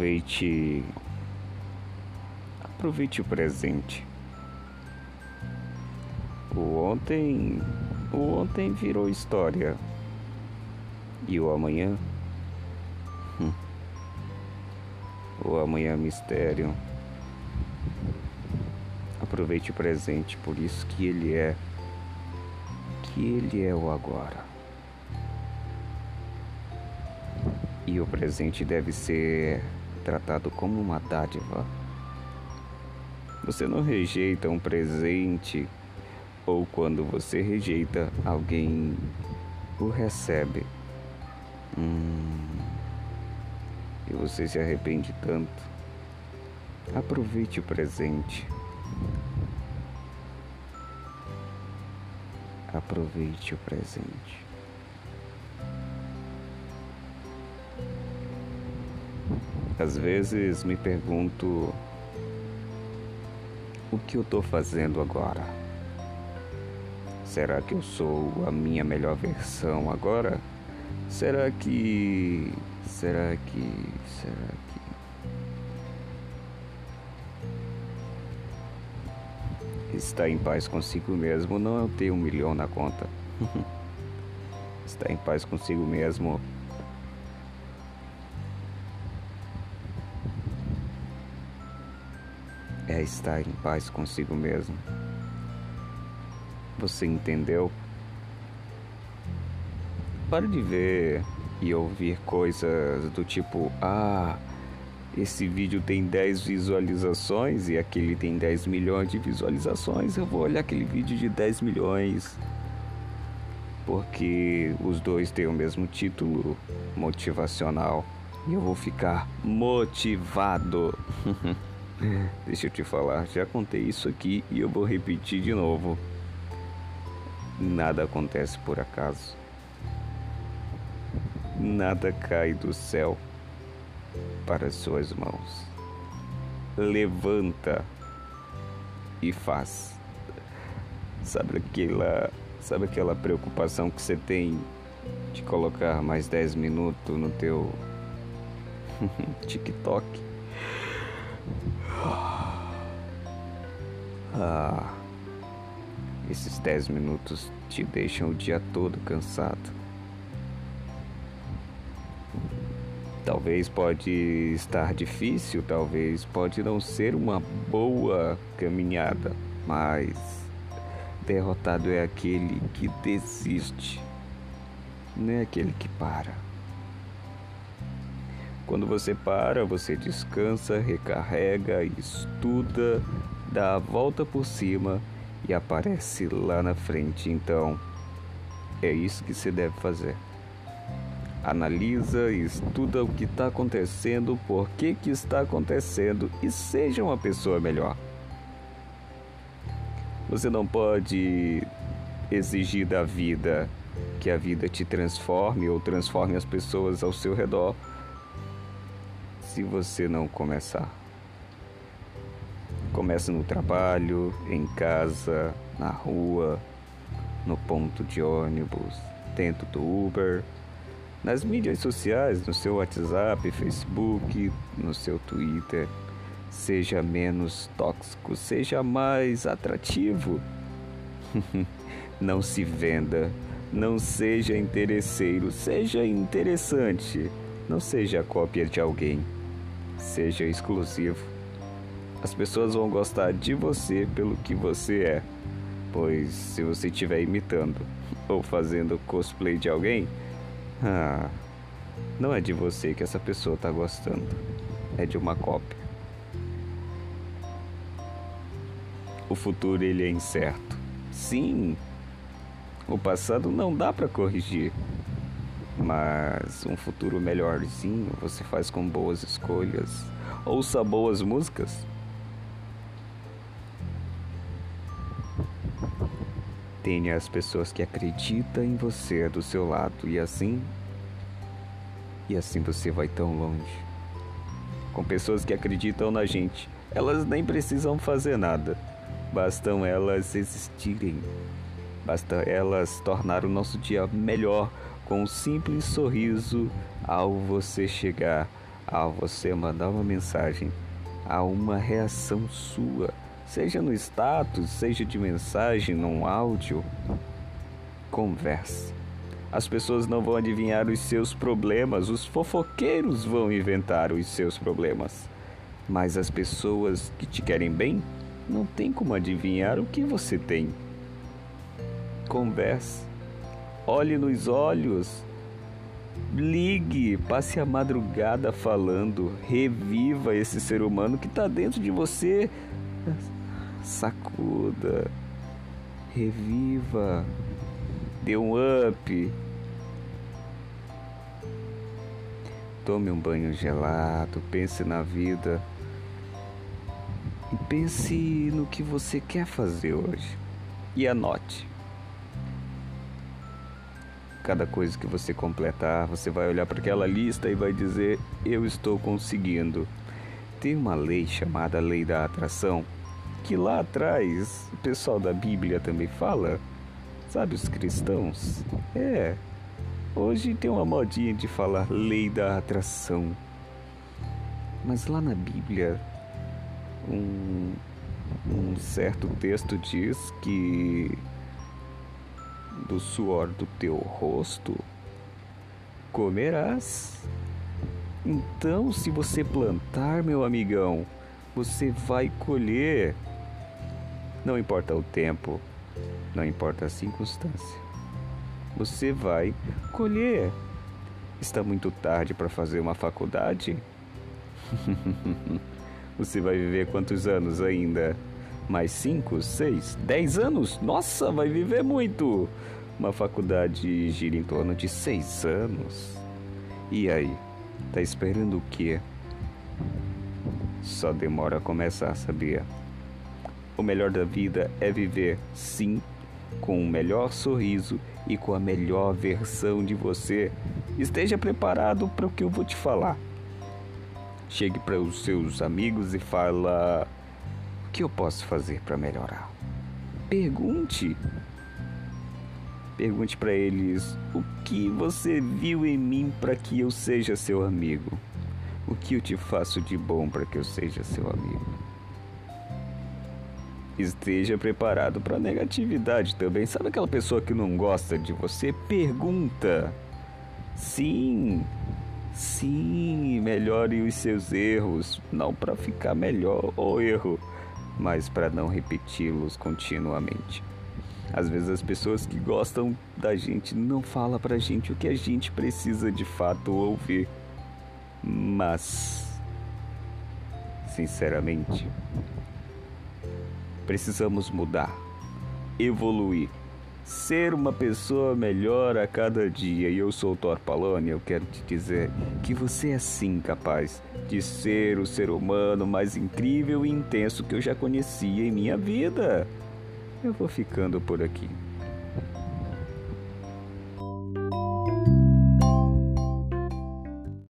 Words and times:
Aproveite. 0.00 0.82
Aproveite 2.64 3.20
o 3.20 3.24
presente. 3.24 4.02
O 6.56 6.84
ontem. 6.84 7.60
O 8.10 8.38
ontem 8.38 8.72
virou 8.72 9.10
história. 9.10 9.76
E 11.28 11.38
o 11.38 11.52
amanhã? 11.52 11.98
Hum. 13.38 13.52
O 15.44 15.58
amanhã 15.58 15.92
é 15.92 15.96
mistério. 15.98 16.74
Aproveite 19.20 19.70
o 19.70 19.74
presente, 19.74 20.38
por 20.38 20.58
isso 20.58 20.86
que 20.86 21.08
ele 21.08 21.34
é. 21.34 21.54
Que 23.02 23.20
ele 23.20 23.66
é 23.66 23.74
o 23.74 23.90
agora. 23.90 24.46
E 27.86 28.00
o 28.00 28.06
presente 28.06 28.64
deve 28.64 28.92
ser 28.92 29.62
tratado 30.10 30.50
como 30.50 30.80
uma 30.80 30.98
dádiva. 30.98 31.64
Você 33.44 33.68
não 33.68 33.80
rejeita 33.80 34.50
um 34.50 34.58
presente 34.58 35.68
ou 36.44 36.66
quando 36.66 37.04
você 37.04 37.40
rejeita, 37.40 38.12
alguém 38.24 38.96
o 39.78 39.88
recebe. 39.88 40.66
Hum, 41.78 42.58
e 44.08 44.12
você 44.14 44.48
se 44.48 44.58
arrepende 44.58 45.14
tanto. 45.22 45.62
Aproveite 46.92 47.60
o 47.60 47.62
presente. 47.62 48.44
Aproveite 52.74 53.54
o 53.54 53.58
presente. 53.58 54.49
Às 59.80 59.96
vezes 59.96 60.62
me 60.62 60.76
pergunto 60.76 61.72
o 63.90 63.98
que 64.06 64.18
eu 64.18 64.20
estou 64.20 64.42
fazendo 64.42 65.00
agora. 65.00 65.42
Será 67.24 67.62
que 67.62 67.72
eu 67.72 67.80
sou 67.80 68.30
a 68.46 68.52
minha 68.52 68.84
melhor 68.84 69.16
versão 69.16 69.90
agora? 69.90 70.38
Será 71.08 71.50
que. 71.50 72.52
Será 72.86 73.34
que. 73.46 73.88
Será 74.20 74.52
que. 79.90 79.96
Estar 79.96 80.28
em 80.28 80.36
paz 80.36 80.68
consigo 80.68 81.12
mesmo 81.12 81.58
não 81.58 81.86
é 81.86 81.88
ter 81.96 82.10
um 82.10 82.18
milhão 82.18 82.54
na 82.54 82.68
conta. 82.68 83.06
Estar 84.84 85.10
em 85.10 85.16
paz 85.16 85.42
consigo 85.42 85.86
mesmo 85.86 86.38
é 92.90 93.02
estar 93.02 93.40
em 93.40 93.52
paz 93.62 93.88
consigo 93.88 94.34
mesmo. 94.34 94.76
Você 96.78 97.06
entendeu? 97.06 97.70
Pare 100.28 100.46
de 100.46 100.60
ver 100.60 101.22
e 101.60 101.72
ouvir 101.72 102.18
coisas 102.26 103.10
do 103.12 103.24
tipo: 103.24 103.70
ah, 103.80 104.36
esse 105.16 105.46
vídeo 105.46 105.80
tem 105.80 106.04
10 106.04 106.42
visualizações 106.42 107.68
e 107.68 107.78
aquele 107.78 108.16
tem 108.16 108.38
10 108.38 108.66
milhões 108.66 109.10
de 109.10 109.18
visualizações. 109.18 110.16
Eu 110.16 110.26
vou 110.26 110.42
olhar 110.42 110.60
aquele 110.60 110.84
vídeo 110.84 111.16
de 111.16 111.28
10 111.28 111.60
milhões. 111.60 112.36
Porque 113.86 114.74
os 114.84 115.00
dois 115.00 115.30
têm 115.30 115.46
o 115.46 115.52
mesmo 115.52 115.86
título 115.86 116.56
motivacional. 116.96 118.04
E 118.48 118.54
eu 118.54 118.60
vou 118.60 118.74
ficar 118.74 119.26
motivado. 119.44 120.96
Deixa 122.46 122.66
eu 122.66 122.70
te 122.70 122.82
falar, 122.82 123.26
já 123.26 123.44
contei 123.44 123.82
isso 123.82 124.08
aqui 124.08 124.42
e 124.50 124.60
eu 124.60 124.68
vou 124.68 124.84
repetir 124.84 125.42
de 125.42 125.52
novo. 125.52 125.98
Nada 127.58 128.04
acontece 128.04 128.58
por 128.60 128.80
acaso. 128.80 129.36
Nada 131.58 132.10
cai 132.10 132.54
do 132.54 132.72
céu 132.72 133.18
para 134.46 134.70
suas 134.70 135.12
mãos. 135.12 135.66
Levanta 136.74 137.84
e 139.20 139.30
faz. 139.30 139.94
Sabe 141.22 141.58
aquela, 141.58 142.30
sabe 142.62 142.86
aquela 142.86 143.14
preocupação 143.14 143.90
que 143.90 144.00
você 144.00 144.16
tem 144.16 144.58
de 145.34 145.42
colocar 145.42 146.00
mais 146.02 146.26
10 146.28 146.54
minutos 146.54 147.18
no 147.18 147.28
teu 147.28 147.70
TikTok? 149.46 150.30
Ah, 154.34 154.94
esses 156.30 156.58
10 156.58 156.88
minutos 156.88 157.50
te 157.68 157.84
deixam 157.84 158.30
o 158.30 158.34
dia 158.34 158.62
todo 158.72 158.98
cansado. 159.04 159.80
Talvez 163.24 163.68
pode 163.68 164.10
estar 164.54 164.94
difícil, 164.94 165.62
talvez 165.66 166.24
pode 166.24 166.62
não 166.62 166.80
ser 166.80 167.14
uma 167.14 167.40
boa 167.70 168.38
caminhada, 168.56 169.32
mas 169.66 170.10
derrotado 171.26 171.90
é 171.90 172.02
aquele 172.02 172.60
que 172.74 172.88
desiste, 173.02 174.00
não 175.16 175.34
é 175.34 175.42
aquele 175.42 175.72
que 175.78 175.88
para. 175.90 176.49
Quando 178.70 178.86
você 178.86 179.16
para, 179.16 179.64
você 179.64 179.96
descansa, 179.96 180.78
recarrega, 180.78 181.82
estuda, 181.82 183.02
dá 183.50 183.74
a 183.74 183.78
volta 183.80 184.24
por 184.24 184.46
cima 184.46 185.00
e 185.48 185.52
aparece 185.52 186.28
lá 186.28 186.62
na 186.62 186.72
frente. 186.72 187.28
Então, 187.28 187.76
é 188.80 188.92
isso 188.92 189.24
que 189.24 189.34
você 189.34 189.50
deve 189.50 189.74
fazer. 189.80 190.14
Analisa, 191.42 192.30
estuda 192.30 193.02
o 193.02 193.08
que 193.08 193.24
está 193.24 193.48
acontecendo, 193.48 194.38
por 194.46 194.70
que, 194.78 194.94
que 194.94 195.10
está 195.10 195.40
acontecendo 195.40 196.30
e 196.40 196.48
seja 196.48 197.02
uma 197.02 197.18
pessoa 197.18 197.58
melhor. 197.58 197.96
Você 200.28 200.48
não 200.48 200.64
pode 200.64 201.60
exigir 202.30 202.86
da 202.86 203.02
vida 203.02 203.68
que 204.20 204.30
a 204.30 204.36
vida 204.36 204.68
te 204.68 204.84
transforme 204.84 205.68
ou 205.68 205.80
transforme 205.80 206.36
as 206.36 206.44
pessoas 206.44 207.02
ao 207.02 207.12
seu 207.12 207.34
redor 207.34 207.74
se 209.54 209.64
você 209.64 210.06
não 210.06 210.28
começar. 210.28 210.88
Comece 212.92 213.32
no 213.32 213.42
trabalho, 213.42 214.32
em 214.48 214.64
casa, 214.74 215.52
na 215.76 215.90
rua, 215.90 216.60
no 217.44 217.56
ponto 217.56 218.04
de 218.04 218.22
ônibus, 218.22 218.94
dentro 219.34 219.66
do 219.66 219.80
Uber, 219.80 220.44
nas 221.24 221.42
mídias 221.42 221.80
sociais, 221.80 222.46
no 222.46 222.54
seu 222.54 222.76
WhatsApp, 222.76 223.50
Facebook, 223.50 224.52
no 224.78 224.94
seu 224.94 225.18
Twitter. 225.18 225.88
Seja 226.48 227.02
menos 227.02 227.68
tóxico, 227.76 228.36
seja 228.36 228.84
mais 228.84 229.46
atrativo. 229.46 230.40
não 232.20 232.40
se 232.40 232.62
venda, 232.62 233.32
não 233.72 233.98
seja 233.98 234.56
interesseiro, 234.56 235.50
seja 235.50 236.04
interessante, 236.04 237.30
não 237.68 237.80
seja 237.80 238.22
cópia 238.22 238.66
de 238.66 238.80
alguém, 238.80 239.20
seja 240.00 240.44
exclusivo. 240.44 241.24
As 242.22 242.34
pessoas 242.34 242.74
vão 242.74 242.88
gostar 242.88 243.32
de 243.32 243.54
você 243.54 244.06
pelo 244.14 244.36
que 244.38 244.54
você 244.54 245.04
é, 245.04 245.22
pois 245.92 246.30
se 246.30 246.62
você 246.62 246.88
estiver 246.88 247.22
imitando 247.22 247.80
ou 248.28 248.42
fazendo 248.42 249.00
cosplay 249.06 249.56
de 249.56 249.68
alguém, 249.68 250.06
ah, 250.82 251.28
não 252.18 252.34
é 252.34 252.40
de 252.40 252.52
você 252.52 252.94
que 252.94 253.02
essa 253.02 253.18
pessoa 253.18 253.54
está 253.54 253.70
gostando, 253.70 254.26
é 254.98 255.06
de 255.06 255.16
uma 255.16 255.34
cópia. 255.34 255.78
O 259.28 259.34
futuro 259.34 259.82
ele 259.82 260.02
é 260.02 260.10
incerto. 260.10 260.76
Sim, 261.12 261.76
o 262.88 262.98
passado 262.98 263.50
não 263.50 263.74
dá 263.74 263.92
para 263.92 264.08
corrigir, 264.08 264.72
mas 265.80 266.64
um 266.66 266.76
futuro 266.76 267.20
melhorzinho 267.20 268.10
você 268.20 268.44
faz 268.44 268.70
com 268.70 268.86
boas 268.86 269.22
escolhas. 269.22 270.04
Ouça 270.44 270.84
boas 270.84 271.22
músicas. 271.22 271.84
Tenha 276.82 277.16
as 277.16 277.28
pessoas 277.28 277.72
que 277.72 277.82
acreditam 277.82 278.64
em 278.64 278.76
você 278.76 279.28
do 279.28 279.42
seu 279.42 279.68
lado 279.68 280.08
e 280.08 280.18
assim 280.18 280.62
e 282.28 282.36
assim 282.36 282.60
você 282.60 282.90
vai 282.90 283.08
tão 283.08 283.36
longe. 283.36 283.78
Com 284.92 285.02
pessoas 285.02 285.44
que 285.44 285.52
acreditam 285.52 286.10
na 286.10 286.24
gente, 286.24 286.68
elas 286.92 287.26
nem 287.26 287.44
precisam 287.44 287.98
fazer 287.98 288.36
nada. 288.36 288.78
Bastam 289.32 289.84
elas 289.84 290.34
existirem. 290.34 291.20
Basta 292.04 292.36
elas 292.36 293.00
tornar 293.00 293.44
o 293.44 293.48
nosso 293.48 293.78
dia 293.78 294.06
melhor 294.06 294.70
com 295.10 295.24
um 295.24 295.26
simples 295.26 295.84
sorriso 295.86 296.70
ao 297.02 297.34
você 297.34 297.88
chegar 297.88 298.48
ao 298.86 299.10
você 299.10 299.52
mandar 299.52 299.88
uma 299.88 300.04
mensagem, 300.04 300.70
há 301.28 301.42
uma 301.42 301.76
reação 301.76 302.48
sua, 302.48 303.12
seja 303.44 303.82
no 303.82 303.92
status, 303.92 304.70
seja 304.70 305.04
de 305.04 305.18
mensagem, 305.18 305.96
num 305.96 306.24
áudio. 306.24 306.84
Converse. 308.08 308.94
As 309.50 309.66
pessoas 309.66 310.06
não 310.06 310.22
vão 310.22 310.36
adivinhar 310.36 310.88
os 310.88 311.00
seus 311.00 311.34
problemas, 311.34 312.08
os 312.08 312.24
fofoqueiros 312.24 313.24
vão 313.24 313.50
inventar 313.50 314.12
os 314.12 314.28
seus 314.28 314.56
problemas. 314.56 315.28
Mas 315.88 316.16
as 316.16 316.30
pessoas 316.30 317.10
que 317.18 317.26
te 317.26 317.42
querem 317.42 317.70
bem 317.70 318.00
não 318.48 318.64
tem 318.64 318.92
como 318.92 319.12
adivinhar 319.12 319.80
o 319.80 319.86
que 319.86 320.04
você 320.04 320.38
tem. 320.38 320.68
Converse. 322.28 323.09
Olhe 323.92 324.16
nos 324.16 324.46
olhos. 324.46 325.24
Ligue, 326.32 327.16
passe 327.16 327.58
a 327.58 327.66
madrugada 327.66 328.52
falando, 328.52 329.32
reviva 329.48 330.32
esse 330.32 330.60
ser 330.60 330.80
humano 330.80 331.18
que 331.18 331.26
está 331.26 331.48
dentro 331.48 331.80
de 331.80 331.90
você. 331.90 332.48
Sacuda, 333.82 335.10
reviva, 336.14 337.26
dê 338.22 338.36
um 338.36 338.52
up. 338.54 339.32
Tome 342.86 343.10
um 343.10 343.18
banho 343.18 343.52
gelado, 343.52 344.40
pense 344.52 344.84
na 344.84 345.02
vida. 345.02 345.60
E 347.52 347.56
pense 347.68 348.14
no 348.54 348.66
que 348.66 348.84
você 348.84 349.20
quer 349.20 349.46
fazer 349.46 349.94
hoje. 349.94 350.38
E 350.94 351.08
anote 351.08 351.69
cada 354.42 354.66
coisa 354.66 354.98
que 354.98 355.06
você 355.06 355.32
completar, 355.32 356.06
você 356.06 356.30
vai 356.30 356.48
olhar 356.48 356.66
para 356.66 356.78
aquela 356.78 357.06
lista 357.06 357.48
e 357.48 357.54
vai 357.54 357.72
dizer: 357.72 358.18
Eu 358.44 358.64
estou 358.64 358.98
conseguindo. 358.98 359.86
Tem 360.60 360.76
uma 360.76 360.94
lei 360.94 361.26
chamada 361.26 361.80
Lei 361.80 362.04
da 362.04 362.24
Atração, 362.24 362.84
que 363.44 363.56
lá 363.56 363.80
atrás 363.80 364.68
o 364.72 364.76
pessoal 364.78 365.18
da 365.18 365.32
Bíblia 365.32 365.80
também 365.80 366.06
fala. 366.06 366.60
Sabe, 367.30 367.54
os 367.54 367.68
cristãos? 367.68 368.64
É. 368.94 369.36
Hoje 370.16 370.54
tem 370.54 370.68
uma 370.68 370.84
modinha 370.84 371.32
de 371.32 371.46
falar 371.46 371.86
Lei 371.88 372.28
da 372.28 372.58
Atração. 372.58 373.30
Mas 374.84 375.06
lá 375.06 375.20
na 375.20 375.34
Bíblia, 375.34 376.00
um, 377.08 377.72
um 378.48 378.76
certo 378.76 379.28
texto 379.38 379.78
diz 379.78 380.18
que 380.42 381.16
do 382.90 382.98
suor 382.98 383.46
do 383.46 383.66
teu 383.78 383.94
rosto 383.94 384.76
comerás. 386.12 387.22
Então, 388.26 388.92
se 388.92 389.10
você 389.10 389.44
plantar, 389.44 390.24
meu 390.24 390.44
amigão, 390.44 391.06
você 391.54 391.92
vai 391.92 392.32
colher. 392.40 393.14
Não 394.44 394.58
importa 394.58 394.92
o 394.92 395.04
tempo, 395.04 395.60
não 396.34 396.44
importa 396.44 396.86
a 396.86 396.88
circunstância. 396.88 397.78
Você 398.76 399.12
vai 399.12 399.54
colher. 399.92 400.50
Está 401.40 401.62
muito 401.62 401.92
tarde 401.92 402.34
para 402.34 402.48
fazer 402.48 402.80
uma 402.80 402.94
faculdade? 402.94 403.76
você 406.18 406.40
vai 406.40 406.56
viver 406.56 406.88
quantos 406.88 407.28
anos 407.28 407.60
ainda? 407.60 408.16
mais 408.70 408.92
5, 408.92 409.42
6, 409.42 409.98
10 410.06 410.38
anos? 410.38 410.78
Nossa, 410.80 411.32
vai 411.32 411.48
viver 411.48 411.82
muito! 411.82 412.48
Uma 413.00 413.14
faculdade 413.14 414.10
gira 414.10 414.36
em 414.36 414.42
torno 414.42 414.74
de 414.74 414.86
6 414.86 415.46
anos. 415.46 416.18
E 416.90 417.10
aí? 417.10 417.34
Tá 417.94 418.02
esperando 418.02 418.58
o 418.58 418.62
quê? 418.70 419.00
Só 420.82 421.10
demora 421.10 421.56
a 421.56 421.60
começar, 421.62 422.14
sabia? 422.14 422.62
O 423.74 423.82
melhor 423.82 424.10
da 424.10 424.22
vida 424.22 424.70
é 424.82 424.92
viver, 424.92 425.38
sim, 425.54 426.02
com 426.60 426.78
o 426.78 426.86
melhor 426.86 427.32
sorriso 427.32 427.98
e 428.28 428.36
com 428.36 428.52
a 428.52 428.60
melhor 428.60 429.14
versão 429.14 429.82
de 429.82 429.94
você. 429.94 430.52
Esteja 430.98 431.38
preparado 431.38 432.06
para 432.06 432.26
o 432.26 432.30
que 432.30 432.44
eu 432.44 432.50
vou 432.50 432.66
te 432.66 432.76
falar. 432.76 433.16
Chegue 434.46 434.78
para 434.78 435.00
os 435.00 435.24
seus 435.24 435.62
amigos 435.62 436.12
e 436.12 436.18
fala: 436.18 437.08
o 437.88 437.90
que 437.92 438.02
eu 438.02 438.10
posso 438.10 438.44
fazer 438.44 438.82
para 438.82 438.98
melhorar? 438.98 439.50
Pergunte. 440.28 441.16
Pergunte 443.00 443.34
para 443.34 443.54
eles 443.54 444.14
o 444.34 444.42
que 444.62 444.90
você 444.90 445.40
viu 445.40 445.86
em 445.86 445.96
mim 445.96 446.30
para 446.38 446.54
que 446.54 446.80
eu 446.80 446.90
seja 446.90 447.34
seu 447.34 447.64
amigo. 447.64 448.12
O 448.86 448.94
que 448.94 449.14
eu 449.14 449.22
te 449.22 449.38
faço 449.38 449.80
de 449.80 449.96
bom 449.96 450.28
para 450.28 450.44
que 450.44 450.58
eu 450.58 450.64
seja 450.64 451.02
seu 451.02 451.26
amigo. 451.30 451.64
Esteja 453.98 454.58
preparado 454.58 455.18
para 455.18 455.38
negatividade 455.38 456.36
também. 456.36 456.66
Sabe 456.66 456.88
aquela 456.88 457.08
pessoa 457.08 457.40
que 457.40 457.54
não 457.54 457.74
gosta 457.74 458.18
de 458.18 458.34
você? 458.34 458.70
Pergunta. 458.86 459.90
Sim, 460.76 461.64
sim, 462.34 463.40
melhore 463.40 464.02
os 464.02 464.14
seus 464.14 464.52
erros, 464.52 465.22
não 465.32 465.54
para 465.54 465.74
ficar 465.74 466.14
melhor 466.14 466.70
o 466.76 467.00
erro, 467.00 467.40
mas 467.98 468.28
para 468.28 468.50
não 468.50 468.68
repeti-los 468.68 469.56
continuamente. 469.56 470.62
Às 471.32 471.48
vezes 471.48 471.68
as 471.68 471.82
pessoas 471.82 472.26
que 472.26 472.38
gostam 472.38 472.96
da 473.16 473.36
gente 473.36 473.74
não 473.74 474.02
falam 474.02 474.38
pra 474.38 474.58
gente 474.58 474.92
o 474.92 474.96
que 474.96 475.08
a 475.08 475.14
gente 475.14 475.50
precisa 475.50 476.10
de 476.10 476.24
fato 476.24 476.72
ouvir. 476.72 477.28
Mas, 478.22 479.26
sinceramente, 480.94 481.86
precisamos 483.86 484.50
mudar, 484.50 484.92
evoluir 485.78 486.48
ser 487.10 487.52
uma 487.52 487.72
pessoa 487.72 488.36
melhor 488.36 488.96
a 488.96 489.06
cada 489.06 489.50
dia. 489.50 489.88
E 489.88 489.98
eu 489.98 490.12
sou 490.12 490.34
o 490.34 490.36
Thor 490.36 490.60
Palone, 490.60 491.10
eu 491.10 491.20
quero 491.20 491.44
te 491.44 491.60
dizer 491.66 492.08
que 492.42 492.54
você 492.54 492.90
é 492.90 492.98
sim 492.98 493.40
capaz 493.40 494.00
de 494.28 494.40
ser 494.40 494.98
o 494.98 495.06
ser 495.06 495.28
humano 495.28 495.86
mais 495.86 496.16
incrível 496.16 496.86
e 496.86 496.88
intenso 496.88 497.42
que 497.42 497.54
eu 497.54 497.60
já 497.60 497.74
conhecia 497.74 498.46
em 498.46 498.52
minha 498.52 498.76
vida. 498.76 499.46
Eu 500.22 500.32
vou 500.34 500.48
ficando 500.48 501.00
por 501.00 501.22
aqui. 501.22 501.48